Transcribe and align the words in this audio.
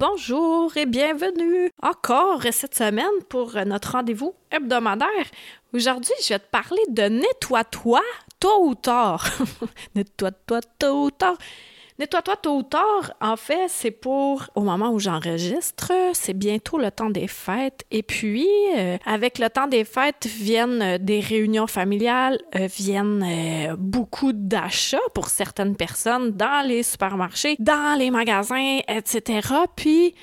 Bonjour 0.00 0.74
et 0.78 0.86
bienvenue 0.86 1.70
encore 1.82 2.42
cette 2.52 2.74
semaine 2.74 3.04
pour 3.28 3.52
notre 3.66 3.92
rendez-vous 3.92 4.34
hebdomadaire. 4.50 5.26
Aujourd'hui, 5.74 6.14
je 6.22 6.30
vais 6.30 6.38
te 6.38 6.48
parler 6.50 6.80
de 6.88 7.02
nettoie-toi 7.02 8.00
tôt 8.40 8.64
ou 8.64 8.74
tard. 8.74 9.28
nettoie-toi 9.94 10.60
tôt 10.78 11.04
ou 11.04 11.10
tard. 11.10 11.36
Nettoie-toi 12.00 12.36
tôt 12.36 12.56
ou 12.56 12.62
tard, 12.62 13.12
en 13.20 13.36
fait, 13.36 13.66
c'est 13.68 13.90
pour 13.90 14.46
au 14.54 14.62
moment 14.62 14.88
où 14.88 14.98
j'enregistre, 14.98 15.92
c'est 16.14 16.32
bientôt 16.32 16.78
le 16.78 16.90
temps 16.90 17.10
des 17.10 17.28
fêtes. 17.28 17.84
Et 17.90 18.02
puis, 18.02 18.48
euh, 18.74 18.96
avec 19.04 19.38
le 19.38 19.50
temps 19.50 19.66
des 19.66 19.84
fêtes 19.84 20.26
viennent 20.26 20.80
euh, 20.80 20.96
des 20.98 21.20
réunions 21.20 21.66
familiales, 21.66 22.38
euh, 22.54 22.68
viennent 22.74 23.76
beaucoup 23.78 24.32
d'achats 24.32 24.96
pour 25.12 25.28
certaines 25.28 25.76
personnes 25.76 26.30
dans 26.30 26.66
les 26.66 26.84
supermarchés, 26.84 27.56
dans 27.58 27.98
les 27.98 28.10
magasins, 28.10 28.78
etc. 28.88 29.46
Puis 29.76 30.14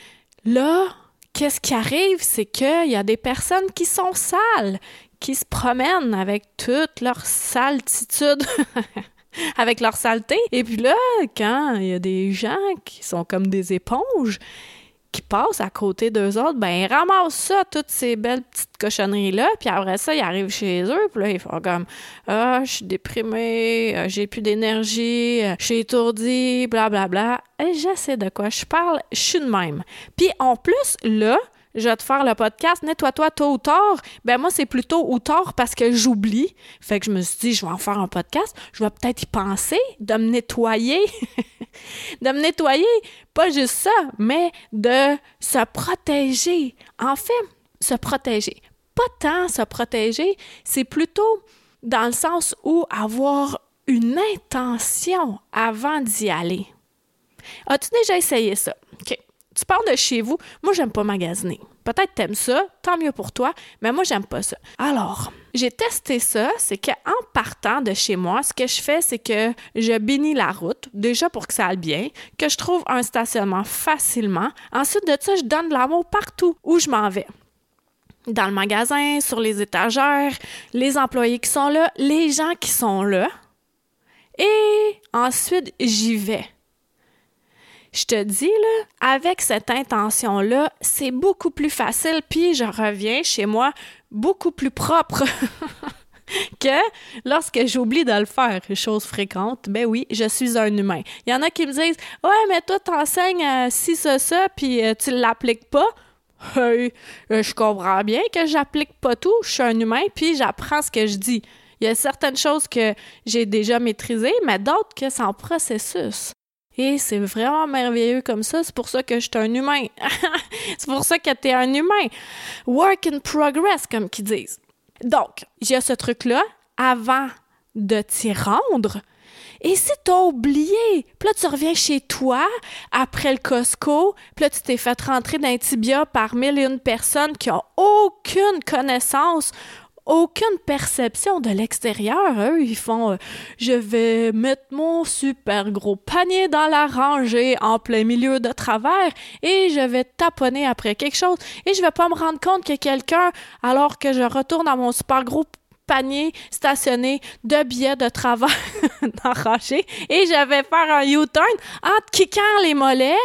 là, 0.45 0.87
qu'est-ce 1.33 1.61
qui 1.61 1.75
arrive? 1.75 2.17
C'est 2.21 2.47
qu'il 2.47 2.89
y 2.89 2.95
a 2.95 3.03
des 3.03 3.17
personnes 3.17 3.71
qui 3.75 3.85
sont 3.85 4.13
sales, 4.13 4.79
qui 5.19 5.35
se 5.35 5.45
promènent 5.45 6.15
avec 6.15 6.57
toute 6.57 7.01
leur 7.01 7.23
saltitude. 7.23 8.41
avec 9.57 9.79
leur 9.79 9.95
saleté. 9.95 10.37
Et 10.51 10.63
puis 10.63 10.77
là, 10.77 10.95
quand 11.35 11.75
il 11.75 11.87
y 11.87 11.93
a 11.93 11.99
des 11.99 12.31
gens 12.31 12.57
qui 12.85 13.03
sont 13.03 13.23
comme 13.23 13.47
des 13.47 13.73
éponges, 13.73 14.39
qui 15.11 15.21
passent 15.21 15.61
à 15.61 15.69
côté 15.69 16.11
d'eux 16.11 16.37
autres, 16.37 16.59
ben 16.59 16.69
ils 16.69 16.87
ramassent 16.87 17.33
ça, 17.33 17.63
toutes 17.71 17.89
ces 17.89 18.15
belles 18.15 18.43
petites 18.43 18.77
cochonneries-là, 18.79 19.47
puis 19.59 19.69
après 19.69 19.97
ça, 19.97 20.13
ils 20.13 20.21
arrivent 20.21 20.49
chez 20.49 20.83
eux, 20.83 21.09
puis 21.11 21.23
là, 21.23 21.29
ils 21.29 21.39
font 21.39 21.59
comme 21.61 21.85
«Ah, 22.27 22.61
je 22.63 22.71
suis 22.71 22.85
déprimé, 22.85 23.95
euh, 23.95 24.05
j'ai 24.09 24.27
plus 24.27 24.41
d'énergie, 24.41 25.43
euh, 25.43 25.55
je 25.59 25.65
suis 25.65 25.79
étourdi, 25.79 26.67
blablabla. 26.67 27.07
Bla, 27.07 27.41
bla.» 27.57 27.67
Et 27.71 27.73
je 27.73 27.89
sais 27.95 28.17
de 28.17 28.29
quoi 28.29 28.49
je 28.49 28.65
parle, 28.65 28.99
je 29.11 29.19
suis 29.19 29.39
de 29.39 29.45
même. 29.45 29.83
Puis 30.15 30.29
en 30.39 30.55
plus, 30.55 30.97
là, 31.03 31.37
je 31.77 31.87
vais 31.87 31.95
te 31.95 32.03
faire 32.03 32.23
le 32.23 32.33
podcast, 32.33 32.83
nettoie-toi 32.83 33.31
tôt 33.31 33.53
ou 33.53 33.57
tard. 33.57 34.01
Ben 34.25 34.37
moi, 34.37 34.49
c'est 34.49 34.65
plutôt 34.65 35.11
ou 35.11 35.19
tard 35.19 35.53
parce 35.53 35.75
que 35.75 35.91
j'oublie. 35.91 36.55
Fait 36.81 36.99
que 36.99 37.05
je 37.05 37.11
me 37.11 37.21
suis 37.21 37.39
dit, 37.39 37.53
je 37.53 37.65
vais 37.65 37.71
en 37.71 37.77
faire 37.77 37.99
un 37.99 38.07
podcast. 38.07 38.55
Je 38.73 38.83
vais 38.83 38.89
peut-être 38.89 39.21
y 39.21 39.25
penser, 39.27 39.79
de 39.99 40.15
me 40.15 40.29
nettoyer. 40.29 40.99
de 42.21 42.29
me 42.31 42.41
nettoyer. 42.41 42.85
Pas 43.33 43.49
juste 43.49 43.75
ça, 43.75 43.91
mais 44.17 44.51
de 44.73 45.15
se 45.39 45.63
protéger. 45.65 46.75
En 46.99 47.15
fait, 47.15 47.33
se 47.79 47.93
protéger. 47.93 48.61
Pas 48.95 49.03
tant 49.19 49.47
se 49.47 49.61
protéger, 49.61 50.35
c'est 50.63 50.83
plutôt 50.83 51.43
dans 51.83 52.07
le 52.07 52.11
sens 52.11 52.55
où 52.63 52.85
avoir 52.89 53.61
une 53.85 54.19
intention 54.33 55.39
avant 55.51 56.01
d'y 56.01 56.29
aller. 56.31 56.65
As-tu 57.67 57.89
déjà 57.91 58.17
essayé 58.17 58.55
ça? 58.55 58.75
Tu 59.57 59.65
pars 59.65 59.81
de 59.89 59.95
chez 59.95 60.21
vous. 60.21 60.37
Moi, 60.61 60.73
j'aime 60.73 60.91
pas 60.91 61.03
magasiner. 61.03 61.59
Peut-être 61.83 62.13
t'aimes 62.13 62.35
ça, 62.35 62.63
tant 62.81 62.97
mieux 62.97 63.11
pour 63.11 63.31
toi, 63.31 63.53
mais 63.81 63.91
moi, 63.91 64.03
j'aime 64.03 64.25
pas 64.25 64.43
ça. 64.43 64.57
Alors, 64.77 65.31
j'ai 65.53 65.71
testé 65.71 66.19
ça, 66.19 66.49
c'est 66.57 66.77
qu'en 66.77 67.13
partant 67.33 67.81
de 67.81 67.93
chez 67.93 68.15
moi, 68.15 68.43
ce 68.43 68.53
que 68.53 68.67
je 68.67 68.81
fais, 68.81 69.01
c'est 69.01 69.19
que 69.19 69.53
je 69.73 69.97
bénis 69.97 70.33
la 70.33 70.51
route, 70.51 70.89
déjà 70.93 71.29
pour 71.29 71.47
que 71.47 71.53
ça 71.53 71.67
aille 71.67 71.77
bien, 71.77 72.09
que 72.37 72.49
je 72.49 72.57
trouve 72.57 72.83
un 72.87 73.01
stationnement 73.01 73.63
facilement. 73.63 74.49
Ensuite 74.71 75.07
de 75.07 75.17
ça, 75.19 75.35
je 75.35 75.43
donne 75.43 75.69
de 75.69 75.73
l'amour 75.73 76.05
partout 76.05 76.55
où 76.63 76.77
je 76.77 76.89
m'en 76.89 77.09
vais 77.09 77.25
dans 78.27 78.45
le 78.45 78.51
magasin, 78.51 79.21
sur 79.21 79.39
les 79.39 79.61
étagères, 79.61 80.33
les 80.73 80.97
employés 80.97 81.39
qui 81.39 81.49
sont 81.49 81.69
là, 81.69 81.91
les 81.95 82.29
gens 82.29 82.53
qui 82.59 82.69
sont 82.69 83.03
là. 83.03 83.29
Et 84.37 85.01
ensuite, 85.13 85.73
j'y 85.79 86.17
vais. 86.17 86.45
Je 87.97 88.05
te 88.05 88.23
dis, 88.23 88.45
là, 88.45 89.13
avec 89.13 89.41
cette 89.41 89.71
intention-là, 89.71 90.71
c'est 90.81 91.09
beaucoup 91.09 91.49
plus 91.49 91.71
facile, 91.71 92.21
puis 92.29 92.53
je 92.53 92.63
reviens 92.63 93.23
chez 93.23 93.47
moi 93.47 93.73
beaucoup 94.11 94.51
plus 94.51 94.69
propre. 94.69 95.23
que 96.59 96.77
lorsque 97.25 97.65
j'oublie 97.65 98.05
de 98.05 98.13
le 98.13 98.27
faire, 98.27 98.61
chose 98.75 99.03
fréquente, 99.03 99.65
ben 99.67 99.87
oui, 99.87 100.05
je 100.11 100.29
suis 100.29 100.59
un 100.59 100.77
humain. 100.77 101.01
Il 101.25 101.31
y 101.31 101.33
en 101.33 101.41
a 101.41 101.49
qui 101.49 101.65
me 101.65 101.71
disent 101.71 101.97
Ouais, 102.23 102.45
mais 102.49 102.61
toi, 102.61 102.79
t'enseignes 102.79 103.43
euh, 103.43 103.67
si, 103.71 103.95
ça, 103.95 104.19
ça, 104.19 104.45
puis 104.55 104.85
euh, 104.85 104.93
tu 104.93 105.09
l'appliques 105.09 105.67
pas. 105.71 105.87
Euh, 106.57 106.89
je 107.31 107.53
comprends 107.55 108.03
bien 108.03 108.21
que 108.31 108.45
j'applique 108.45 108.93
pas 109.01 109.15
tout, 109.15 109.33
je 109.41 109.49
suis 109.49 109.63
un 109.63 109.79
humain, 109.79 110.03
puis 110.13 110.35
j'apprends 110.35 110.83
ce 110.83 110.91
que 110.91 111.07
je 111.07 111.15
dis. 111.15 111.41
Il 111.81 111.87
y 111.87 111.89
a 111.89 111.95
certaines 111.95 112.37
choses 112.37 112.67
que 112.67 112.93
j'ai 113.25 113.47
déjà 113.47 113.79
maîtrisées, 113.79 114.35
mais 114.45 114.59
d'autres 114.59 114.93
que 114.95 115.09
c'est 115.09 115.23
en 115.23 115.33
processus. 115.33 116.33
Et 116.77 116.97
c'est 116.99 117.19
vraiment 117.19 117.65
merveilleux 117.65 118.21
comme 118.21 118.43
ça. 118.43 118.63
C'est 118.63 118.75
pour 118.75 118.89
ça 118.89 119.01
que 119.01 119.15
je 119.15 119.21
suis 119.21 119.31
un 119.35 119.53
humain. 119.53 119.85
c'est 120.77 120.87
pour 120.87 121.03
ça 121.03 121.17
que 121.17 121.33
tu 121.33 121.47
es 121.47 121.53
un 121.53 121.73
humain. 121.73 122.07
Work 122.67 123.07
in 123.07 123.19
progress, 123.19 123.87
comme 123.89 124.09
qu'ils 124.09 124.25
disent. 124.25 124.59
Donc, 125.03 125.45
a 125.69 125.81
ce 125.81 125.93
truc-là 125.93 126.43
avant 126.77 127.27
de 127.75 128.01
t'y 128.01 128.33
rendre. 128.33 129.01
Et 129.61 129.75
si 129.75 129.91
t'as 130.03 130.19
oublié, 130.19 131.05
puis 131.17 131.27
là, 131.27 131.33
tu 131.33 131.47
reviens 131.47 131.73
chez 131.73 131.99
toi 131.99 132.45
après 132.91 133.31
le 133.31 133.39
Costco, 133.39 134.15
puis 134.35 134.43
là, 134.43 134.49
tu 134.49 134.61
t'es 134.61 134.77
fait 134.77 135.01
rentrer 135.01 135.39
d'un 135.39 135.57
tibia 135.57 136.05
par 136.05 136.35
mille 136.35 136.59
et 136.59 136.65
une 136.65 136.79
personnes 136.79 137.35
qui 137.37 137.49
ont 137.49 137.63
aucune 137.75 138.63
connaissance, 138.65 139.51
aucune 140.07 140.57
perception 140.65 141.39
de 141.39 141.49
l'extérieur. 141.49 142.33
Eux, 142.39 142.61
ils 142.61 142.75
font 142.75 143.11
euh, 143.11 143.17
je 143.57 143.73
vais 143.73 144.31
mettre 144.31 144.63
mon 144.71 145.03
super 145.03 145.71
gros 145.71 145.95
panier 145.95 146.47
dans 146.47 146.67
la 146.67 146.87
rangée 146.87 147.55
en 147.61 147.77
plein 147.79 148.03
milieu 148.03 148.39
de 148.39 148.51
travers 148.51 149.11
et 149.43 149.69
je 149.69 149.85
vais 149.85 150.03
taponner 150.03 150.65
après 150.65 150.95
quelque 150.95 151.17
chose 151.17 151.37
et 151.65 151.73
je 151.73 151.81
vais 151.81 151.91
pas 151.91 152.09
me 152.09 152.15
rendre 152.15 152.39
compte 152.39 152.63
que 152.63 152.75
quelqu'un, 152.75 153.31
alors 153.61 153.99
que 153.99 154.13
je 154.13 154.23
retourne 154.23 154.67
à 154.67 154.75
mon 154.75 154.91
super 154.91 155.23
gros 155.23 155.45
panier 155.85 156.33
stationné 156.51 157.21
de 157.43 157.63
billets 157.63 157.95
de 157.95 158.09
travers 158.09 158.49
dans 159.01 159.33
la 159.33 159.33
rangée 159.33 159.85
et 160.09 160.25
je 160.25 160.47
vais 160.47 160.63
faire 160.63 160.95
un 160.95 161.03
U-turn 161.03 161.45
en 161.83 161.97
kickant 162.11 162.41
les 162.63 162.73
mollets. 162.73 163.15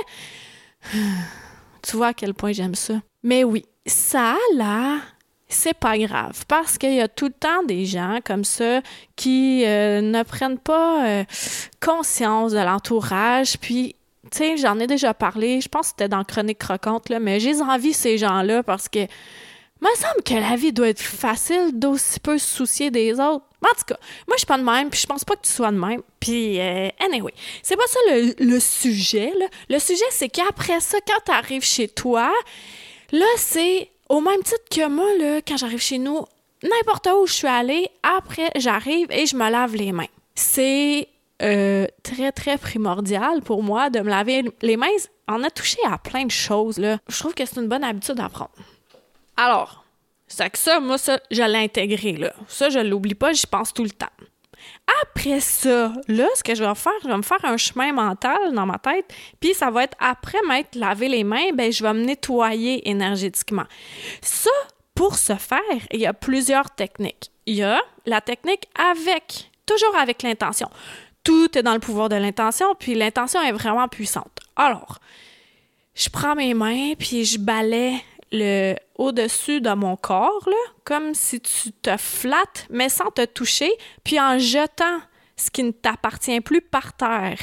tu 1.82 1.96
vois 1.96 2.08
à 2.08 2.14
quel 2.14 2.34
point 2.34 2.52
j'aime 2.52 2.74
ça. 2.74 2.94
Mais 3.22 3.44
oui, 3.44 3.64
ça 3.86 4.36
là, 4.54 4.98
c'est 5.54 5.74
pas 5.74 5.98
grave 5.98 6.44
parce 6.48 6.78
qu'il 6.78 6.94
y 6.94 7.00
a 7.00 7.08
tout 7.08 7.26
le 7.26 7.32
temps 7.32 7.62
des 7.64 7.84
gens 7.84 8.18
comme 8.24 8.44
ça 8.44 8.80
qui 9.16 9.64
euh, 9.64 10.00
ne 10.00 10.22
prennent 10.22 10.58
pas 10.58 11.06
euh, 11.06 11.24
conscience 11.80 12.52
de 12.52 12.58
l'entourage 12.58 13.58
puis 13.58 13.96
tu 14.30 14.38
sais 14.38 14.56
j'en 14.56 14.78
ai 14.78 14.86
déjà 14.86 15.14
parlé 15.14 15.60
je 15.60 15.68
pense 15.68 15.88
que 15.88 15.94
c'était 15.98 16.08
dans 16.08 16.24
chronique 16.24 16.58
croquante 16.58 17.08
là 17.08 17.18
mais 17.20 17.40
j'ai 17.40 17.60
envie 17.60 17.92
ces 17.92 18.18
gens-là 18.18 18.62
parce 18.62 18.88
que 18.88 19.00
il 19.00 19.88
me 19.88 19.96
semble 19.96 20.22
que 20.24 20.34
la 20.34 20.56
vie 20.56 20.72
doit 20.72 20.88
être 20.88 21.02
facile 21.02 21.70
d'aussi 21.72 22.20
peu 22.20 22.38
se 22.38 22.46
soucier 22.46 22.90
des 22.90 23.14
autres 23.14 23.44
en 23.64 23.78
tout 23.78 23.84
cas, 23.86 23.96
moi, 24.26 24.34
je 24.34 24.38
suis 24.38 24.46
pas 24.46 24.58
de 24.58 24.64
même, 24.64 24.90
puis 24.90 25.00
je 25.00 25.06
pense 25.06 25.24
pas 25.24 25.36
que 25.36 25.42
tu 25.42 25.52
sois 25.52 25.70
de 25.70 25.78
même. 25.78 26.02
Puis, 26.18 26.58
euh, 26.60 26.88
anyway, 26.98 27.32
c'est 27.62 27.76
pas 27.76 27.86
ça 27.86 28.00
le, 28.10 28.34
le 28.38 28.60
sujet. 28.60 29.32
Là. 29.38 29.46
Le 29.70 29.78
sujet, 29.78 30.04
c'est 30.10 30.28
qu'après 30.28 30.80
ça, 30.80 30.98
quand 31.06 31.20
tu 31.24 31.30
arrives 31.30 31.64
chez 31.64 31.86
toi, 31.86 32.32
là, 33.12 33.26
c'est 33.36 33.91
au 34.12 34.20
même 34.20 34.42
titre 34.42 34.68
que 34.70 34.86
moi, 34.88 35.06
là, 35.18 35.40
quand 35.40 35.56
j'arrive 35.56 35.80
chez 35.80 35.96
nous, 35.96 36.20
n'importe 36.62 37.08
où 37.18 37.26
je 37.26 37.32
suis 37.32 37.48
allée, 37.48 37.88
après, 38.02 38.50
j'arrive 38.56 39.10
et 39.10 39.24
je 39.24 39.34
me 39.34 39.50
lave 39.50 39.74
les 39.74 39.90
mains. 39.90 40.12
C'est 40.34 41.08
euh, 41.40 41.86
très, 42.02 42.30
très 42.30 42.58
primordial 42.58 43.40
pour 43.40 43.62
moi 43.62 43.88
de 43.88 44.00
me 44.00 44.10
laver 44.10 44.44
les 44.60 44.76
mains. 44.76 44.88
On 45.28 45.42
a 45.42 45.48
touché 45.48 45.78
à 45.86 45.96
plein 45.96 46.26
de 46.26 46.30
choses, 46.30 46.76
là. 46.76 46.98
Je 47.08 47.18
trouve 47.18 47.32
que 47.32 47.46
c'est 47.46 47.58
une 47.58 47.68
bonne 47.68 47.84
habitude 47.84 48.20
à 48.20 48.28
prendre. 48.28 48.52
Alors, 49.38 49.82
c'est 50.28 50.50
que 50.50 50.58
ça, 50.58 50.78
moi, 50.78 50.98
ça, 50.98 51.18
je 51.30 51.42
l'ai 51.42 51.64
intégré, 51.64 52.12
là. 52.12 52.34
Ça, 52.48 52.68
je 52.68 52.80
l'oublie 52.80 53.14
pas, 53.14 53.32
j'y 53.32 53.46
pense 53.46 53.72
tout 53.72 53.82
le 53.82 53.90
temps. 53.90 54.12
Après 55.02 55.40
ça, 55.40 55.92
là, 56.08 56.26
ce 56.34 56.42
que 56.42 56.54
je 56.54 56.64
vais 56.64 56.74
faire, 56.74 56.92
je 57.02 57.08
vais 57.08 57.16
me 57.16 57.22
faire 57.22 57.44
un 57.44 57.56
chemin 57.56 57.92
mental 57.92 58.52
dans 58.52 58.66
ma 58.66 58.78
tête, 58.78 59.12
puis 59.40 59.54
ça 59.54 59.70
va 59.70 59.84
être 59.84 59.96
après 60.00 60.38
m'être 60.46 60.74
lavé 60.74 61.08
les 61.08 61.24
mains, 61.24 61.52
ben 61.54 61.72
je 61.72 61.82
vais 61.82 61.92
me 61.92 62.04
nettoyer 62.04 62.88
énergétiquement. 62.88 63.64
Ça, 64.20 64.50
pour 64.94 65.16
ce 65.16 65.34
faire, 65.34 65.60
il 65.92 66.00
y 66.00 66.06
a 66.06 66.12
plusieurs 66.12 66.70
techniques. 66.70 67.30
Il 67.46 67.54
y 67.54 67.62
a 67.62 67.80
la 68.06 68.20
technique 68.20 68.68
avec, 68.74 69.50
toujours 69.66 69.96
avec 69.96 70.22
l'intention. 70.22 70.68
Tout 71.24 71.56
est 71.56 71.62
dans 71.62 71.74
le 71.74 71.80
pouvoir 71.80 72.08
de 72.08 72.16
l'intention, 72.16 72.74
puis 72.78 72.94
l'intention 72.94 73.40
est 73.40 73.52
vraiment 73.52 73.88
puissante. 73.88 74.40
Alors, 74.56 74.98
je 75.94 76.08
prends 76.08 76.34
mes 76.34 76.54
mains, 76.54 76.94
puis 76.98 77.24
je 77.24 77.38
balaie 77.38 78.02
au-dessus 78.96 79.60
de 79.60 79.72
mon 79.74 79.96
corps, 79.96 80.48
comme 80.84 81.14
si 81.14 81.40
tu 81.40 81.72
te 81.72 81.96
flattes, 81.96 82.66
mais 82.70 82.88
sans 82.88 83.10
te 83.10 83.24
toucher, 83.24 83.70
puis 84.04 84.18
en 84.20 84.38
jetant 84.38 85.00
ce 85.36 85.50
qui 85.50 85.62
ne 85.62 85.72
t'appartient 85.72 86.40
plus 86.40 86.60
par 86.60 86.96
terre. 86.96 87.38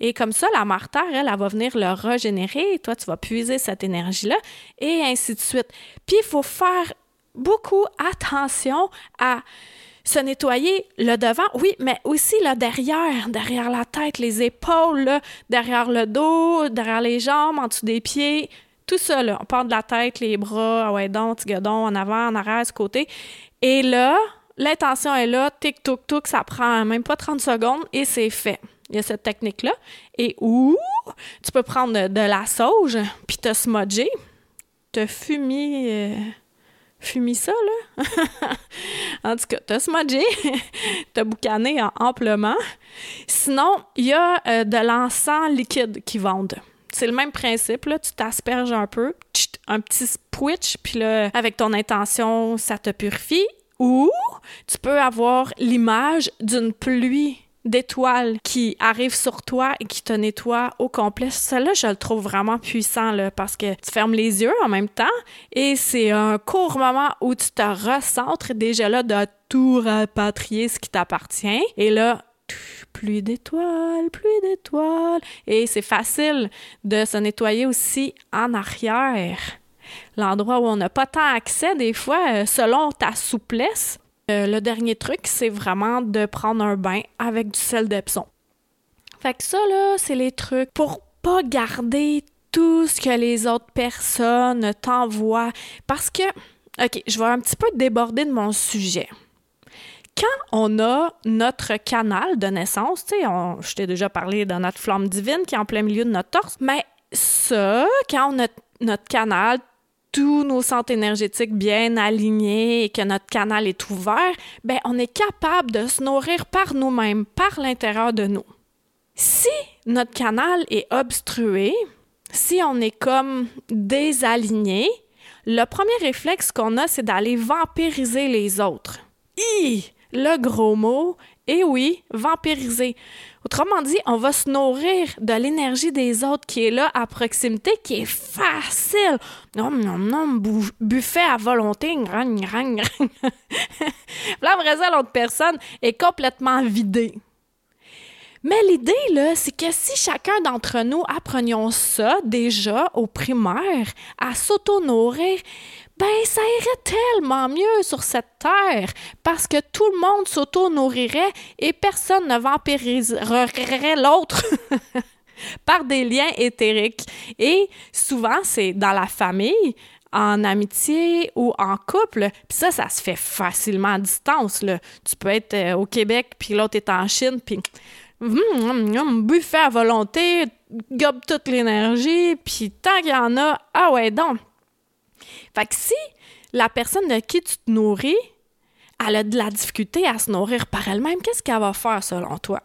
Et 0.00 0.12
comme 0.12 0.32
ça, 0.32 0.46
la 0.52 0.64
elle, 1.12 1.26
elle 1.28 1.38
va 1.38 1.48
venir 1.48 1.76
le 1.76 1.92
régénérer, 1.92 2.74
et 2.74 2.78
toi, 2.78 2.94
tu 2.94 3.06
vas 3.06 3.16
puiser 3.16 3.58
cette 3.58 3.82
énergie-là, 3.82 4.36
et 4.78 5.02
ainsi 5.02 5.34
de 5.34 5.40
suite. 5.40 5.68
Puis, 6.06 6.16
il 6.20 6.24
faut 6.24 6.42
faire 6.42 6.92
beaucoup 7.34 7.84
attention 7.98 8.90
à 9.18 9.40
se 10.04 10.18
nettoyer 10.20 10.86
le 10.98 11.16
devant, 11.16 11.46
oui, 11.54 11.74
mais 11.80 11.98
aussi 12.04 12.36
le 12.42 12.54
derrière, 12.54 13.28
derrière 13.28 13.70
la 13.70 13.84
tête, 13.84 14.18
les 14.18 14.42
épaules, 14.42 15.10
derrière 15.50 15.90
le 15.90 16.06
dos, 16.06 16.68
derrière 16.68 17.00
les 17.00 17.18
jambes, 17.18 17.58
en 17.58 17.66
dessous 17.66 17.84
des 17.84 18.00
pieds, 18.00 18.48
tout 18.86 18.98
ça, 18.98 19.22
là. 19.22 19.38
On 19.40 19.44
part 19.44 19.64
de 19.64 19.70
la 19.70 19.82
tête, 19.82 20.20
les 20.20 20.36
bras, 20.36 20.86
ah 20.88 20.92
ouais, 20.92 21.08
donc, 21.08 21.38
petit 21.38 21.54
en 21.56 21.94
avant, 21.94 22.28
en 22.28 22.34
arrière, 22.34 22.64
ce 22.64 22.72
côté. 22.72 23.08
Et 23.60 23.82
là, 23.82 24.16
l'intention 24.56 25.14
est 25.14 25.26
là, 25.26 25.50
tic, 25.50 25.82
toc, 25.82 26.06
toc, 26.06 26.28
ça 26.28 26.44
prend 26.44 26.84
même 26.84 27.02
pas 27.02 27.16
30 27.16 27.40
secondes 27.40 27.82
et 27.92 28.04
c'est 28.04 28.30
fait. 28.30 28.60
Il 28.88 28.96
y 28.96 28.98
a 28.98 29.02
cette 29.02 29.22
technique-là. 29.22 29.72
Et 30.16 30.36
où 30.40 30.76
tu 31.42 31.50
peux 31.50 31.62
prendre 31.62 32.08
de, 32.08 32.20
la 32.20 32.46
sauge, 32.46 32.98
puis 33.26 33.38
te 33.38 33.52
smudger, 33.52 34.10
te 34.92 35.06
fumer... 35.06 35.88
Euh, 35.90 36.14
fumis 36.98 37.34
ça, 37.34 37.52
là. 37.52 38.04
en 39.24 39.36
tout 39.36 39.44
cas, 39.48 39.58
t'as 39.64 39.80
smudgé, 39.80 40.22
t'as 41.12 41.24
boucané 41.24 41.80
amplement. 41.98 42.56
Sinon, 43.26 43.76
il 43.96 44.06
y 44.06 44.12
a 44.12 44.40
euh, 44.46 44.64
de 44.64 44.78
l'encens 44.78 45.50
liquide 45.50 46.02
qui 46.04 46.18
vendent. 46.18 46.56
C'est 46.92 47.06
le 47.06 47.12
même 47.12 47.32
principe, 47.32 47.86
là. 47.86 47.98
Tu 47.98 48.12
t'asperges 48.12 48.72
un 48.72 48.86
peu, 48.86 49.14
un 49.68 49.80
petit 49.80 50.06
switch, 50.06 50.76
puis 50.82 50.98
là, 50.98 51.30
avec 51.34 51.56
ton 51.56 51.72
intention, 51.72 52.56
ça 52.56 52.78
te 52.78 52.90
purifie. 52.90 53.46
Ou 53.78 54.10
tu 54.66 54.78
peux 54.78 54.98
avoir 54.98 55.52
l'image 55.58 56.30
d'une 56.40 56.72
pluie 56.72 57.42
d'étoiles 57.66 58.38
qui 58.42 58.76
arrive 58.78 59.14
sur 59.14 59.42
toi 59.42 59.74
et 59.80 59.84
qui 59.84 60.02
te 60.02 60.12
nettoie 60.12 60.70
au 60.78 60.88
complet. 60.88 61.30
Celle-là, 61.30 61.74
je 61.74 61.88
le 61.88 61.96
trouve 61.96 62.22
vraiment 62.22 62.58
puissant 62.58 63.10
là, 63.10 63.30
parce 63.30 63.56
que 63.56 63.74
tu 63.74 63.90
fermes 63.92 64.14
les 64.14 64.42
yeux 64.42 64.54
en 64.64 64.68
même 64.68 64.88
temps 64.88 65.04
et 65.52 65.76
c'est 65.76 66.10
un 66.10 66.38
court 66.38 66.78
moment 66.78 67.10
où 67.20 67.34
tu 67.34 67.50
te 67.50 67.62
recentres 67.62 68.54
déjà 68.54 68.88
là 68.88 69.02
de 69.02 69.26
tout 69.48 69.82
rapatrier 69.84 70.68
ce 70.68 70.78
qui 70.78 70.88
t'appartient. 70.88 71.62
Et 71.76 71.90
là, 71.90 72.24
pluie 72.96 73.22
d'étoiles, 73.22 74.08
pluie 74.10 74.40
d'étoiles. 74.42 75.20
Et 75.46 75.66
c'est 75.66 75.82
facile 75.82 76.48
de 76.82 77.04
se 77.04 77.18
nettoyer 77.18 77.66
aussi 77.66 78.14
en 78.32 78.54
arrière. 78.54 79.38
L'endroit 80.16 80.60
où 80.60 80.64
on 80.64 80.76
n'a 80.76 80.88
pas 80.88 81.06
tant 81.06 81.34
accès 81.34 81.74
des 81.76 81.92
fois, 81.92 82.20
euh, 82.32 82.46
selon 82.46 82.90
ta 82.92 83.14
souplesse. 83.14 83.98
Euh, 84.30 84.46
le 84.46 84.60
dernier 84.60 84.96
truc, 84.96 85.20
c'est 85.24 85.50
vraiment 85.50 86.00
de 86.00 86.24
prendre 86.26 86.64
un 86.64 86.76
bain 86.76 87.02
avec 87.18 87.50
du 87.52 87.60
sel 87.60 87.86
d'Epsom. 87.86 88.26
Fait 89.20 89.34
que 89.34 89.44
ça, 89.44 89.58
là, 89.68 89.96
c'est 89.98 90.16
les 90.16 90.32
trucs 90.32 90.70
pour 90.72 91.00
pas 91.22 91.42
garder 91.42 92.24
tout 92.50 92.86
ce 92.86 93.00
que 93.00 93.10
les 93.10 93.46
autres 93.46 93.70
personnes 93.74 94.72
t'envoient. 94.80 95.52
Parce 95.86 96.08
que, 96.08 96.26
OK, 96.82 97.02
je 97.06 97.18
vais 97.18 97.26
un 97.26 97.40
petit 97.40 97.56
peu 97.56 97.68
déborder 97.74 98.24
de 98.24 98.32
mon 98.32 98.52
sujet. 98.52 99.08
Quand 100.18 100.48
on 100.52 100.78
a 100.78 101.12
notre 101.24 101.76
canal 101.76 102.38
de 102.38 102.46
naissance, 102.46 103.04
tu 103.04 103.16
sais, 103.16 103.22
je 103.22 103.74
t'ai 103.74 103.86
déjà 103.86 104.08
parlé 104.08 104.46
de 104.46 104.54
notre 104.54 104.78
flamme 104.78 105.08
divine 105.08 105.42
qui 105.46 105.54
est 105.54 105.58
en 105.58 105.66
plein 105.66 105.82
milieu 105.82 106.04
de 106.04 106.10
notre 106.10 106.30
torse, 106.30 106.56
mais 106.60 106.84
ça, 107.12 107.86
quand 108.08 108.32
on 108.32 108.38
a 108.42 108.46
notre 108.80 109.04
canal, 109.04 109.58
tous 110.12 110.44
nos 110.44 110.62
centres 110.62 110.92
énergétiques 110.92 111.52
bien 111.52 111.98
alignés 111.98 112.84
et 112.84 112.88
que 112.88 113.02
notre 113.02 113.26
canal 113.26 113.66
est 113.66 113.90
ouvert, 113.90 114.32
ben 114.64 114.78
on 114.84 114.98
est 114.98 115.12
capable 115.12 115.70
de 115.70 115.86
se 115.86 116.02
nourrir 116.02 116.46
par 116.46 116.72
nous-mêmes, 116.72 117.26
par 117.26 117.60
l'intérieur 117.60 118.14
de 118.14 118.26
nous. 118.26 118.44
Si 119.14 119.50
notre 119.84 120.12
canal 120.12 120.64
est 120.70 120.86
obstrué, 120.90 121.74
si 122.30 122.60
on 122.64 122.80
est 122.80 122.98
comme 122.98 123.48
désaligné, 123.68 124.88
le 125.44 125.64
premier 125.64 125.96
réflexe 126.00 126.50
qu'on 126.50 126.78
a, 126.78 126.86
c'est 126.86 127.02
d'aller 127.02 127.36
vampiriser 127.36 128.28
les 128.28 128.60
autres. 128.60 129.00
Le 130.12 130.38
gros 130.38 130.76
mot, 130.76 131.16
et 131.46 131.62
oui, 131.62 132.02
vampiriser. 132.12 132.96
Autrement 133.44 133.82
dit, 133.82 133.98
on 134.06 134.16
va 134.16 134.32
se 134.32 134.50
nourrir 134.50 135.08
de 135.20 135.32
l'énergie 135.34 135.92
des 135.92 136.24
autres 136.24 136.46
qui 136.46 136.66
est 136.66 136.70
là 136.70 136.90
à 136.94 137.06
proximité, 137.06 137.70
qui 137.84 138.02
est 138.02 138.04
facile. 138.04 139.18
Non, 139.54 139.70
non, 139.70 139.98
non, 139.98 140.40
buffet 140.80 141.20
à 141.20 141.36
volonté. 141.36 141.94
Grang. 141.96 142.76
Là, 144.42 144.54
après 144.54 144.76
ça, 144.78 144.90
l'autre 144.90 145.12
personne 145.12 145.56
est 145.82 145.98
complètement 146.00 146.64
vidée. 146.64 147.14
Mais 148.42 148.62
l'idée, 148.68 148.92
là, 149.12 149.34
c'est 149.34 149.56
que 149.56 149.72
si 149.72 149.96
chacun 149.96 150.40
d'entre 150.44 150.82
nous 150.84 151.02
apprenions 151.08 151.70
ça 151.70 152.18
déjà 152.24 152.90
au 152.94 153.06
primaire, 153.06 153.88
à 154.18 154.34
s'auto-nourrir, 154.34 155.40
ben 155.98 156.24
ça 156.24 156.42
irait 156.42 156.82
tellement 156.84 157.48
mieux 157.48 157.82
sur 157.82 158.02
cette 158.02 158.38
terre 158.38 158.90
parce 159.22 159.46
que 159.46 159.58
tout 159.72 159.90
le 159.92 160.00
monde 160.00 160.28
s'auto-nourrirait 160.28 161.32
et 161.58 161.72
personne 161.72 162.28
ne 162.28 162.38
vampiriserait 162.38 163.96
l'autre 163.96 164.44
par 165.64 165.84
des 165.84 166.04
liens 166.04 166.30
éthériques. 166.36 167.06
Et 167.38 167.68
souvent, 167.92 168.38
c'est 168.42 168.72
dans 168.74 168.92
la 168.92 169.06
famille, 169.06 169.74
en 170.12 170.44
amitié 170.44 171.30
ou 171.34 171.52
en 171.58 171.76
couple. 171.76 172.30
Puis 172.48 172.58
ça, 172.58 172.70
ça 172.70 172.88
se 172.88 173.02
fait 173.02 173.16
facilement 173.16 173.94
à 173.94 173.98
distance. 173.98 174.62
Là. 174.62 174.78
Tu 175.04 175.16
peux 175.16 175.28
être 175.28 175.54
euh, 175.54 175.74
au 175.74 175.86
Québec, 175.86 176.32
puis 176.38 176.54
l'autre 176.54 176.76
est 176.76 176.88
en 176.88 177.06
Chine, 177.08 177.40
puis 177.44 177.58
hum, 178.20 178.38
hum, 178.54 178.96
hum, 178.96 179.26
buffet 179.26 179.58
à 179.58 179.68
volonté, 179.68 180.44
gobe 180.90 181.20
toute 181.26 181.48
l'énergie, 181.48 182.36
puis 182.36 182.70
tant 182.70 182.98
qu'il 183.00 183.10
y 183.10 183.14
en 183.14 183.36
a, 183.36 183.58
ah 183.74 183.92
ouais, 183.92 184.10
donc, 184.10 184.38
fait 185.56 185.66
que 185.66 185.74
si 185.74 185.94
la 186.52 186.68
personne 186.68 187.08
de 187.08 187.18
qui 187.20 187.40
tu 187.40 187.56
te 187.56 187.70
nourris, 187.70 188.16
elle 189.06 189.16
a 189.16 189.22
de 189.22 189.36
la 189.36 189.50
difficulté 189.50 190.06
à 190.06 190.18
se 190.18 190.30
nourrir 190.30 190.66
par 190.66 190.86
elle-même, 190.88 191.20
qu'est-ce 191.22 191.42
qu'elle 191.42 191.60
va 191.60 191.72
faire 191.72 192.02
selon 192.02 192.38
toi? 192.38 192.62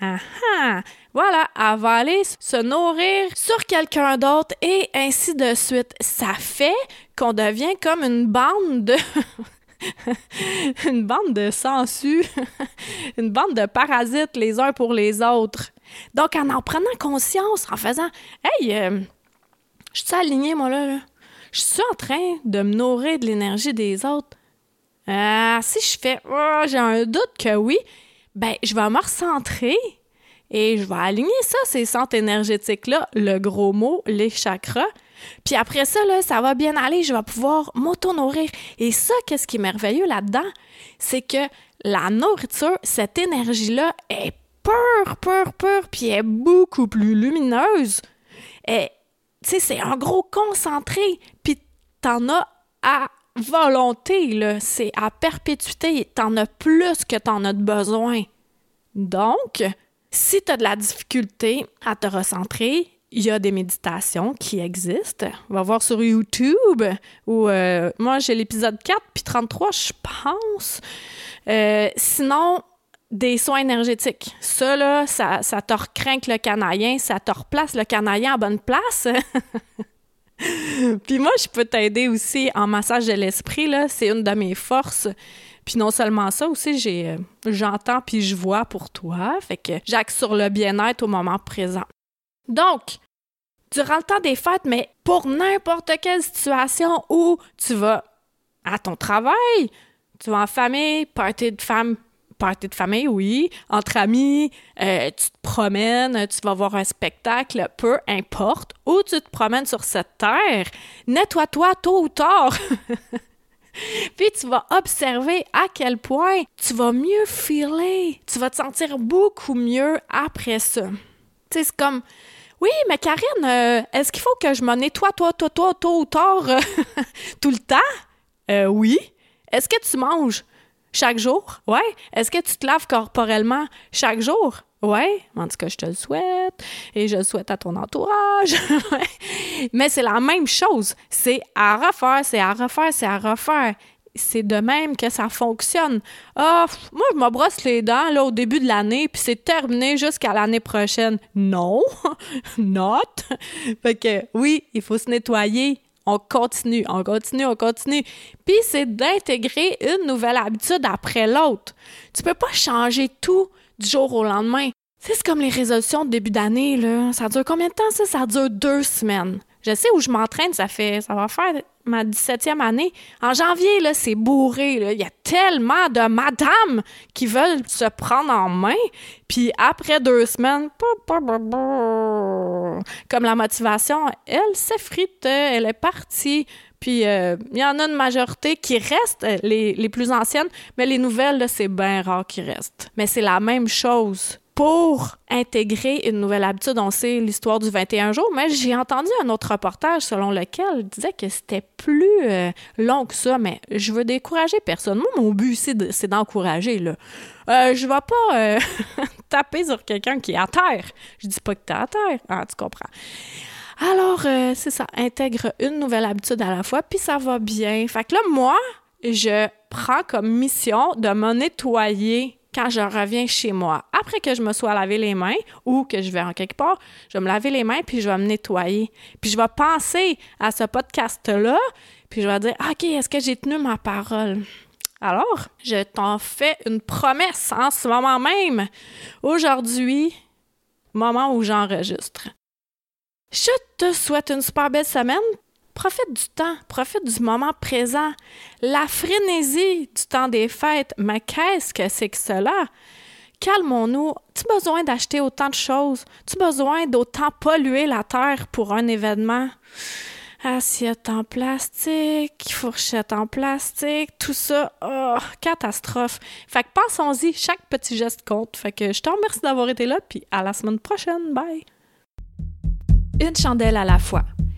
Ah 0.00 0.18
ah! 0.58 0.82
Voilà, 1.14 1.48
elle 1.56 1.78
va 1.78 1.96
aller 1.96 2.22
se 2.38 2.62
nourrir 2.62 3.30
sur 3.34 3.56
quelqu'un 3.64 4.18
d'autre 4.18 4.54
et 4.60 4.90
ainsi 4.94 5.34
de 5.34 5.54
suite. 5.54 5.94
Ça 6.00 6.34
fait 6.34 6.74
qu'on 7.16 7.32
devient 7.32 7.74
comme 7.80 8.02
une 8.02 8.26
bande 8.26 8.84
de. 8.84 8.96
une 10.88 11.06
bande 11.06 11.32
de 11.32 11.50
sangsues, 11.50 12.24
une 13.16 13.30
bande 13.30 13.54
de 13.54 13.66
parasites 13.66 14.36
les 14.36 14.60
uns 14.60 14.72
pour 14.72 14.92
les 14.92 15.22
autres. 15.22 15.70
Donc, 16.14 16.36
en 16.36 16.50
en 16.50 16.60
prenant 16.60 16.96
conscience, 16.98 17.66
en 17.70 17.76
faisant 17.76 18.10
Hey, 18.42 18.74
euh, 18.74 19.00
je 19.94 20.02
suis 20.02 20.14
aligné, 20.14 20.54
moi, 20.54 20.68
là 20.68 20.98
je 21.56 21.62
suis 21.62 21.82
en 21.90 21.94
train 21.94 22.36
de 22.44 22.60
me 22.60 22.74
nourrir 22.74 23.18
de 23.18 23.24
l'énergie 23.24 23.72
des 23.72 24.04
autres. 24.04 24.36
Ah, 25.06 25.60
si 25.62 25.80
je 25.80 25.98
fais, 25.98 26.20
oh, 26.30 26.62
j'ai 26.66 26.76
un 26.76 27.04
doute 27.06 27.32
que 27.38 27.54
oui, 27.56 27.78
ben, 28.34 28.56
je 28.62 28.74
vais 28.74 28.90
me 28.90 28.98
recentrer 28.98 29.76
et 30.50 30.76
je 30.76 30.84
vais 30.84 30.94
aligner 30.96 31.30
ça, 31.40 31.56
ces 31.64 31.86
centres 31.86 32.14
énergétiques-là, 32.14 33.08
le 33.14 33.38
gros 33.38 33.72
mot, 33.72 34.02
les 34.06 34.28
chakras. 34.28 34.84
Puis 35.44 35.54
après 35.54 35.86
ça, 35.86 36.00
ça 36.20 36.42
va 36.42 36.54
bien 36.54 36.76
aller, 36.76 37.02
je 37.02 37.14
vais 37.14 37.22
pouvoir 37.22 37.70
m'auto-nourrir. 37.74 38.50
Et 38.78 38.92
ça, 38.92 39.14
qu'est-ce 39.26 39.46
qui 39.46 39.56
est 39.56 39.60
merveilleux 39.60 40.06
là-dedans? 40.06 40.50
C'est 40.98 41.22
que 41.22 41.48
la 41.84 42.10
nourriture, 42.10 42.76
cette 42.82 43.16
énergie-là, 43.16 43.94
est 44.10 44.34
pure, 44.62 45.16
pure, 45.16 45.54
pure, 45.54 45.88
puis 45.90 46.08
est 46.10 46.22
beaucoup 46.22 46.86
plus 46.86 47.14
lumineuse. 47.14 48.02
Tu 48.68 48.74
sais, 49.48 49.60
c'est 49.60 49.80
un 49.80 49.96
gros 49.96 50.22
concentré, 50.22 51.20
puis 51.42 51.58
t'en 52.00 52.28
as 52.28 52.48
à 52.82 53.08
volonté, 53.36 54.28
là. 54.28 54.60
C'est 54.60 54.90
à 54.96 55.10
perpétuité. 55.10 56.06
T'en 56.14 56.36
as 56.36 56.46
plus 56.46 57.04
que 57.04 57.16
t'en 57.16 57.44
as 57.44 57.52
de 57.52 57.62
besoin. 57.62 58.22
Donc, 58.94 59.62
si 60.10 60.40
t'as 60.40 60.56
de 60.56 60.62
la 60.62 60.76
difficulté 60.76 61.66
à 61.84 61.96
te 61.96 62.06
recentrer, 62.06 62.88
il 63.12 63.22
y 63.22 63.30
a 63.30 63.38
des 63.38 63.52
méditations 63.52 64.34
qui 64.34 64.58
existent. 64.58 65.30
On 65.50 65.54
va 65.54 65.62
voir 65.62 65.82
sur 65.82 66.02
YouTube, 66.02 66.82
où 67.26 67.48
euh, 67.48 67.90
moi 67.98 68.18
j'ai 68.18 68.34
l'épisode 68.34 68.82
4 68.82 69.00
puis 69.14 69.22
33, 69.22 69.70
je 69.72 69.92
pense. 70.02 70.80
Euh, 71.48 71.88
sinon, 71.96 72.60
des 73.16 73.38
soins 73.38 73.60
énergétiques. 73.60 74.36
Ça, 74.40 74.76
là, 74.76 75.06
ça, 75.06 75.42
ça 75.42 75.62
te 75.62 75.72
le 75.72 76.36
canadien, 76.36 76.98
ça 76.98 77.18
te 77.18 77.32
replace 77.32 77.74
le 77.74 77.84
canadien 77.84 78.34
en 78.34 78.38
bonne 78.38 78.58
place. 78.58 79.08
Puis 80.38 81.18
moi, 81.18 81.30
je 81.38 81.48
peux 81.48 81.64
t'aider 81.64 82.08
aussi 82.08 82.50
en 82.54 82.66
massage 82.66 83.06
de 83.06 83.14
l'esprit, 83.14 83.68
là. 83.68 83.88
C'est 83.88 84.08
une 84.08 84.22
de 84.22 84.30
mes 84.32 84.54
forces. 84.54 85.08
Puis 85.64 85.78
non 85.78 85.90
seulement 85.90 86.30
ça, 86.30 86.46
aussi, 86.46 86.78
j'ai, 86.78 87.08
euh, 87.08 87.16
j'entends 87.46 88.00
puis 88.00 88.20
je 88.20 88.36
vois 88.36 88.66
pour 88.66 88.90
toi. 88.90 89.38
Fait 89.40 89.56
que 89.56 89.72
j'axe 89.84 90.16
sur 90.16 90.34
le 90.34 90.48
bien-être 90.50 91.02
au 91.02 91.08
moment 91.08 91.38
présent. 91.38 91.84
Donc, 92.48 92.98
durant 93.72 93.96
le 93.96 94.02
temps 94.02 94.20
des 94.20 94.36
fêtes, 94.36 94.64
mais 94.66 94.90
pour 95.02 95.26
n'importe 95.26 95.90
quelle 96.02 96.22
situation 96.22 97.02
où 97.08 97.38
tu 97.56 97.74
vas 97.74 98.04
à 98.64 98.78
ton 98.78 98.94
travail, 98.94 99.70
tu 100.20 100.30
vas 100.30 100.42
en 100.42 100.46
famille, 100.46 101.06
party 101.06 101.52
de 101.52 101.62
femme, 101.62 101.96
party 102.38 102.68
de 102.68 102.74
famille, 102.74 103.08
oui, 103.08 103.50
entre 103.68 103.96
amis, 103.96 104.50
euh, 104.80 105.10
tu 105.16 105.30
te 105.30 105.38
promènes, 105.42 106.26
tu 106.28 106.38
vas 106.44 106.54
voir 106.54 106.74
un 106.74 106.84
spectacle, 106.84 107.68
peu 107.76 107.98
importe, 108.06 108.72
où 108.84 109.02
tu 109.02 109.20
te 109.20 109.30
promènes 109.30 109.66
sur 109.66 109.84
cette 109.84 110.18
terre, 110.18 110.66
nettoie-toi 111.06 111.74
tôt 111.82 112.02
ou 112.02 112.08
tard. 112.08 112.56
Puis 114.16 114.30
tu 114.38 114.48
vas 114.48 114.66
observer 114.70 115.44
à 115.52 115.66
quel 115.72 115.98
point 115.98 116.42
tu 116.56 116.72
vas 116.74 116.92
mieux 116.92 117.26
filer. 117.26 118.20
Tu 118.26 118.38
vas 118.38 118.48
te 118.48 118.56
sentir 118.56 118.98
beaucoup 118.98 119.54
mieux 119.54 119.98
après 120.08 120.58
ça. 120.58 120.88
Tu 121.50 121.58
sais, 121.58 121.64
c'est 121.64 121.76
comme 121.76 122.02
oui, 122.60 122.70
mais 122.88 122.96
Karine, 122.96 123.44
euh, 123.44 123.82
est-ce 123.92 124.10
qu'il 124.10 124.22
faut 124.22 124.34
que 124.40 124.54
je 124.54 124.62
me 124.62 124.74
nettoie 124.74 125.12
toi, 125.12 125.32
toi, 125.32 125.50
toi, 125.50 125.74
tôt 125.74 126.00
ou 126.00 126.04
tard 126.06 126.46
tout 127.40 127.50
le 127.50 127.58
temps? 127.58 127.76
Euh, 128.50 128.66
oui. 128.66 128.98
Est-ce 129.52 129.68
que 129.68 129.80
tu 129.80 129.96
manges? 129.98 130.42
Chaque 130.96 131.18
jour? 131.18 131.60
Ouais. 131.66 131.78
Est-ce 132.12 132.30
que 132.30 132.40
tu 132.40 132.56
te 132.56 132.66
laves 132.66 132.86
corporellement 132.86 133.66
chaque 133.92 134.20
jour? 134.20 134.62
Ouais. 134.82 135.20
En 135.36 135.48
tout 135.48 135.56
cas, 135.58 135.68
je 135.68 135.76
te 135.76 135.86
le 135.86 135.94
souhaite. 135.94 136.64
Et 136.94 137.08
je 137.08 137.16
le 137.16 137.22
souhaite 137.22 137.50
à 137.50 137.56
ton 137.56 137.76
entourage. 137.76 138.54
mais 139.72 139.88
c'est 139.88 140.02
la 140.02 140.20
même 140.20 140.46
chose. 140.46 140.94
C'est 141.10 141.40
à 141.54 141.76
refaire, 141.76 142.20
c'est 142.24 142.40
à 142.40 142.52
refaire, 142.52 142.92
c'est 142.92 143.06
à 143.06 143.18
refaire 143.18 143.74
c'est 144.18 144.42
de 144.42 144.56
même 144.56 144.96
que 144.96 145.10
ça 145.10 145.28
fonctionne. 145.28 146.00
Ah, 146.34 146.66
moi, 146.92 147.04
je 147.12 147.18
me 147.18 147.30
brosse 147.30 147.64
les 147.64 147.82
dents 147.82 148.10
là, 148.10 148.24
au 148.24 148.30
début 148.30 148.60
de 148.60 148.66
l'année, 148.66 149.08
puis 149.08 149.20
c'est 149.22 149.44
terminé 149.44 149.96
jusqu'à 149.96 150.32
l'année 150.32 150.60
prochaine. 150.60 151.18
Non, 151.34 151.82
not. 152.58 153.00
Fait 153.82 153.94
que 153.94 154.24
oui, 154.34 154.64
il 154.72 154.82
faut 154.82 154.98
se 154.98 155.10
nettoyer. 155.10 155.80
On 156.06 156.18
continue, 156.18 156.84
on 156.88 157.02
continue, 157.02 157.46
on 157.46 157.56
continue. 157.56 158.04
Puis 158.44 158.54
c'est 158.62 158.86
d'intégrer 158.86 159.76
une 159.80 160.06
nouvelle 160.06 160.36
habitude 160.36 160.84
après 160.84 161.26
l'autre. 161.26 161.74
Tu 162.14 162.22
peux 162.22 162.34
pas 162.34 162.52
changer 162.52 163.08
tout 163.20 163.48
du 163.78 163.88
jour 163.88 164.12
au 164.14 164.24
lendemain. 164.24 164.70
C'est 164.98 165.22
comme 165.22 165.40
les 165.40 165.50
résolutions 165.50 166.04
de 166.04 166.10
début 166.10 166.30
d'année, 166.30 166.76
là. 166.76 167.12
Ça 167.12 167.28
dure 167.28 167.44
combien 167.44 167.68
de 167.68 167.72
temps, 167.72 167.90
ça? 167.90 168.06
Ça 168.06 168.26
dure 168.26 168.50
deux 168.50 168.82
semaines. 168.82 169.40
Je 169.66 169.74
sais 169.74 169.88
où 169.94 170.00
je 170.00 170.10
m'entraîne, 170.10 170.52
ça 170.52 170.68
fait, 170.68 171.00
ça 171.00 171.14
va 171.14 171.26
faire 171.26 171.60
ma 171.84 172.04
17e 172.04 172.60
année. 172.60 172.92
En 173.20 173.34
janvier, 173.34 173.80
là, 173.80 173.94
c'est 173.94 174.14
bourré. 174.14 174.92
Il 174.92 174.98
y 174.98 175.02
a 175.02 175.10
tellement 175.24 175.88
de 175.90 176.06
madames 176.08 176.82
qui 177.14 177.26
veulent 177.26 177.66
se 177.66 177.86
prendre 177.86 178.30
en 178.30 178.48
main. 178.48 178.74
Puis 179.26 179.50
après 179.58 179.98
deux 179.98 180.24
semaines, 180.24 180.68
comme 183.08 183.22
la 183.22 183.34
motivation, 183.34 184.06
elle 184.26 184.54
s'effrite, 184.54 185.24
elle 185.24 185.66
est 185.66 185.72
partie. 185.72 186.46
Puis 186.78 187.04
euh, 187.04 187.36
il 187.52 187.58
y 187.58 187.64
en 187.64 187.78
a 187.80 187.86
une 187.86 187.96
majorité 187.96 188.54
qui 188.54 188.78
restent, 188.78 189.26
les, 189.42 189.74
les 189.74 189.88
plus 189.88 190.12
anciennes, 190.12 190.48
mais 190.78 190.86
les 190.86 190.98
nouvelles, 190.98 191.44
c'est 191.48 191.68
bien 191.68 192.02
rare 192.02 192.24
qui 192.26 192.42
restent. 192.42 192.90
Mais 192.96 193.08
c'est 193.08 193.20
la 193.20 193.40
même 193.40 193.66
chose 193.66 194.38
pour 194.56 195.18
intégrer 195.30 196.08
une 196.08 196.18
nouvelle 196.18 196.42
habitude. 196.42 196.78
On 196.78 196.90
sait 196.90 197.20
l'histoire 197.20 197.58
du 197.58 197.68
21 197.68 198.12
jours, 198.12 198.30
mais 198.34 198.48
j'ai 198.48 198.74
entendu 198.74 199.10
un 199.22 199.28
autre 199.28 199.52
reportage 199.52 200.02
selon 200.02 200.30
lequel 200.30 200.78
il 200.78 200.88
disait 200.88 201.12
que 201.12 201.28
c'était 201.28 201.62
plus 201.76 202.08
euh, 202.22 202.50
long 202.78 203.04
que 203.04 203.14
ça, 203.14 203.36
mais 203.36 203.60
je 203.70 203.92
veux 203.92 204.04
décourager 204.04 204.56
personne. 204.64 204.96
Moi, 204.96 205.10
mon 205.18 205.32
but, 205.32 205.56
c'est 205.56 206.06
d'encourager, 206.08 206.78
là. 206.78 206.96
Euh, 207.50 207.74
je 207.74 207.86
vais 207.86 207.94
pas 207.94 208.34
euh, 208.34 208.58
taper 209.28 209.64
sur 209.64 209.84
quelqu'un 209.84 210.18
qui 210.20 210.32
est 210.32 210.38
à 210.38 210.46
terre. 210.46 210.86
Je 211.18 211.28
dis 211.28 211.40
pas 211.40 211.54
que 211.54 211.60
tu 211.66 211.74
es 211.74 211.76
à 211.76 211.86
terre. 211.86 212.18
Ah, 212.30 212.44
tu 212.48 212.56
comprends. 212.56 212.88
Alors, 213.78 214.22
c'est 214.22 214.70
ça, 214.70 214.86
intègre 214.96 215.52
une 215.60 215.78
nouvelle 215.78 216.06
habitude 216.06 216.40
à 216.40 216.48
la 216.48 216.62
fois, 216.62 216.82
puis 216.82 216.98
ça 216.98 217.18
va 217.18 217.38
bien. 217.38 217.86
Fait 217.88 218.04
que 218.04 218.14
là, 218.14 218.20
moi, 218.32 218.56
je 219.04 219.48
prends 219.68 220.02
comme 220.02 220.28
mission 220.28 220.94
de 220.96 221.10
me 221.10 221.34
nettoyer 221.34 222.38
quand 222.56 222.70
je 222.70 222.80
reviens 222.80 223.26
chez 223.26 223.52
moi. 223.52 223.84
Après 223.92 224.18
que 224.18 224.34
je 224.34 224.40
me 224.40 224.54
sois 224.54 224.72
lavé 224.72 224.96
les 224.96 225.14
mains 225.14 225.36
ou 225.66 225.84
que 225.84 226.00
je 226.00 226.10
vais 226.10 226.22
en 226.22 226.32
quelque 226.32 226.56
part, 226.56 226.78
je 227.10 227.18
vais 227.18 227.22
me 227.22 227.28
laver 227.28 227.50
les 227.50 227.64
mains 227.64 227.82
puis 227.86 228.00
je 228.00 228.08
vais 228.08 228.16
me 228.16 228.24
nettoyer. 228.24 228.90
Puis 229.20 229.30
je 229.30 229.36
vais 229.36 229.48
penser 229.54 230.18
à 230.40 230.50
ce 230.50 230.64
podcast-là, 230.64 231.58
puis 232.08 232.22
je 232.22 232.26
vais 232.26 232.40
dire 232.40 232.54
OK, 232.58 232.82
est-ce 232.84 233.10
que 233.10 233.20
j'ai 233.20 233.36
tenu 233.36 233.58
ma 233.58 233.76
parole? 233.76 234.42
Alors, 235.02 235.48
je 235.62 235.82
t'en 235.82 236.18
fais 236.18 236.56
une 236.64 236.80
promesse 236.80 237.52
en 237.52 237.70
ce 237.70 237.86
moment 237.86 238.18
même. 238.18 238.66
Aujourd'hui, 239.22 240.14
moment 240.94 241.34
où 241.34 241.42
j'enregistre. 241.42 242.30
Je 243.30 243.50
te 243.76 243.92
souhaite 243.92 244.30
une 244.30 244.40
super 244.40 244.70
belle 244.70 244.86
semaine 244.86 245.18
profite 245.76 246.12
du 246.12 246.28
temps, 246.34 246.56
profite 246.66 247.04
du 247.04 247.22
moment 247.22 247.52
présent. 247.60 248.12
La 248.62 248.88
frénésie 248.88 249.90
du 249.94 250.06
temps 250.08 250.26
des 250.26 250.48
fêtes, 250.48 250.94
mais 250.96 251.20
qu'est-ce 251.20 251.72
que 251.72 251.88
c'est 251.88 252.08
que 252.08 252.16
cela? 252.16 252.66
Calmons-nous. 253.38 254.14
Tu 254.34 254.44
besoin 254.52 254.82
d'acheter 254.82 255.20
autant 255.20 255.50
de 255.50 255.54
choses? 255.54 256.04
Tu 256.26 256.36
besoin 256.38 256.86
d'autant 256.86 257.30
polluer 257.40 257.86
la 257.86 258.02
terre 258.02 258.48
pour 258.48 258.72
un 258.72 258.88
événement? 258.88 259.50
Assiette 260.42 261.08
en 261.10 261.24
plastique, 261.24 262.50
fourchette 262.50 263.12
en 263.12 263.26
plastique, 263.26 264.10
tout 264.18 264.32
ça, 264.32 264.72
oh, 264.80 265.16
catastrophe. 265.40 266.20
Fait 266.46 266.62
que 266.62 266.68
pensons-y, 266.72 267.32
chaque 267.34 267.66
petit 267.68 267.96
geste 267.96 268.26
compte. 268.26 268.56
Fait 268.56 268.72
que 268.72 268.92
je 268.92 269.00
te 269.00 269.10
remercie 269.10 269.40
d'avoir 269.40 269.68
été 269.68 269.84
là, 269.84 269.98
puis 270.08 270.24
à 270.30 270.42
la 270.42 270.52
semaine 270.52 270.78
prochaine. 270.78 271.34
Bye! 271.34 271.64
Une 273.20 273.36
chandelle 273.36 273.76
à 273.76 273.84
la 273.84 273.98
fois. 273.98 274.24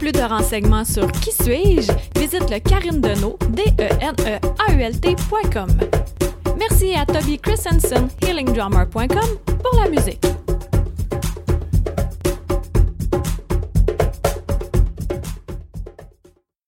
Plus 0.00 0.12
de 0.12 0.22
renseignements 0.22 0.86
sur 0.86 1.12
Qui 1.12 1.30
suis-je, 1.30 1.92
visite 2.18 2.48
le 2.50 2.58
Karine 2.58 3.02
Deneau, 3.02 3.38
d 3.50 3.62
e 3.78 3.88
n 4.00 4.14
e 4.26 4.40
a 4.66 4.72
u 4.72 4.80
l 4.80 4.94
Merci 6.58 6.94
à 6.94 7.04
Toby 7.04 7.38
Christensen, 7.38 8.08
healingdrummer.com, 8.22 9.58
pour 9.62 9.78
la 9.78 9.90
musique. 9.90 10.39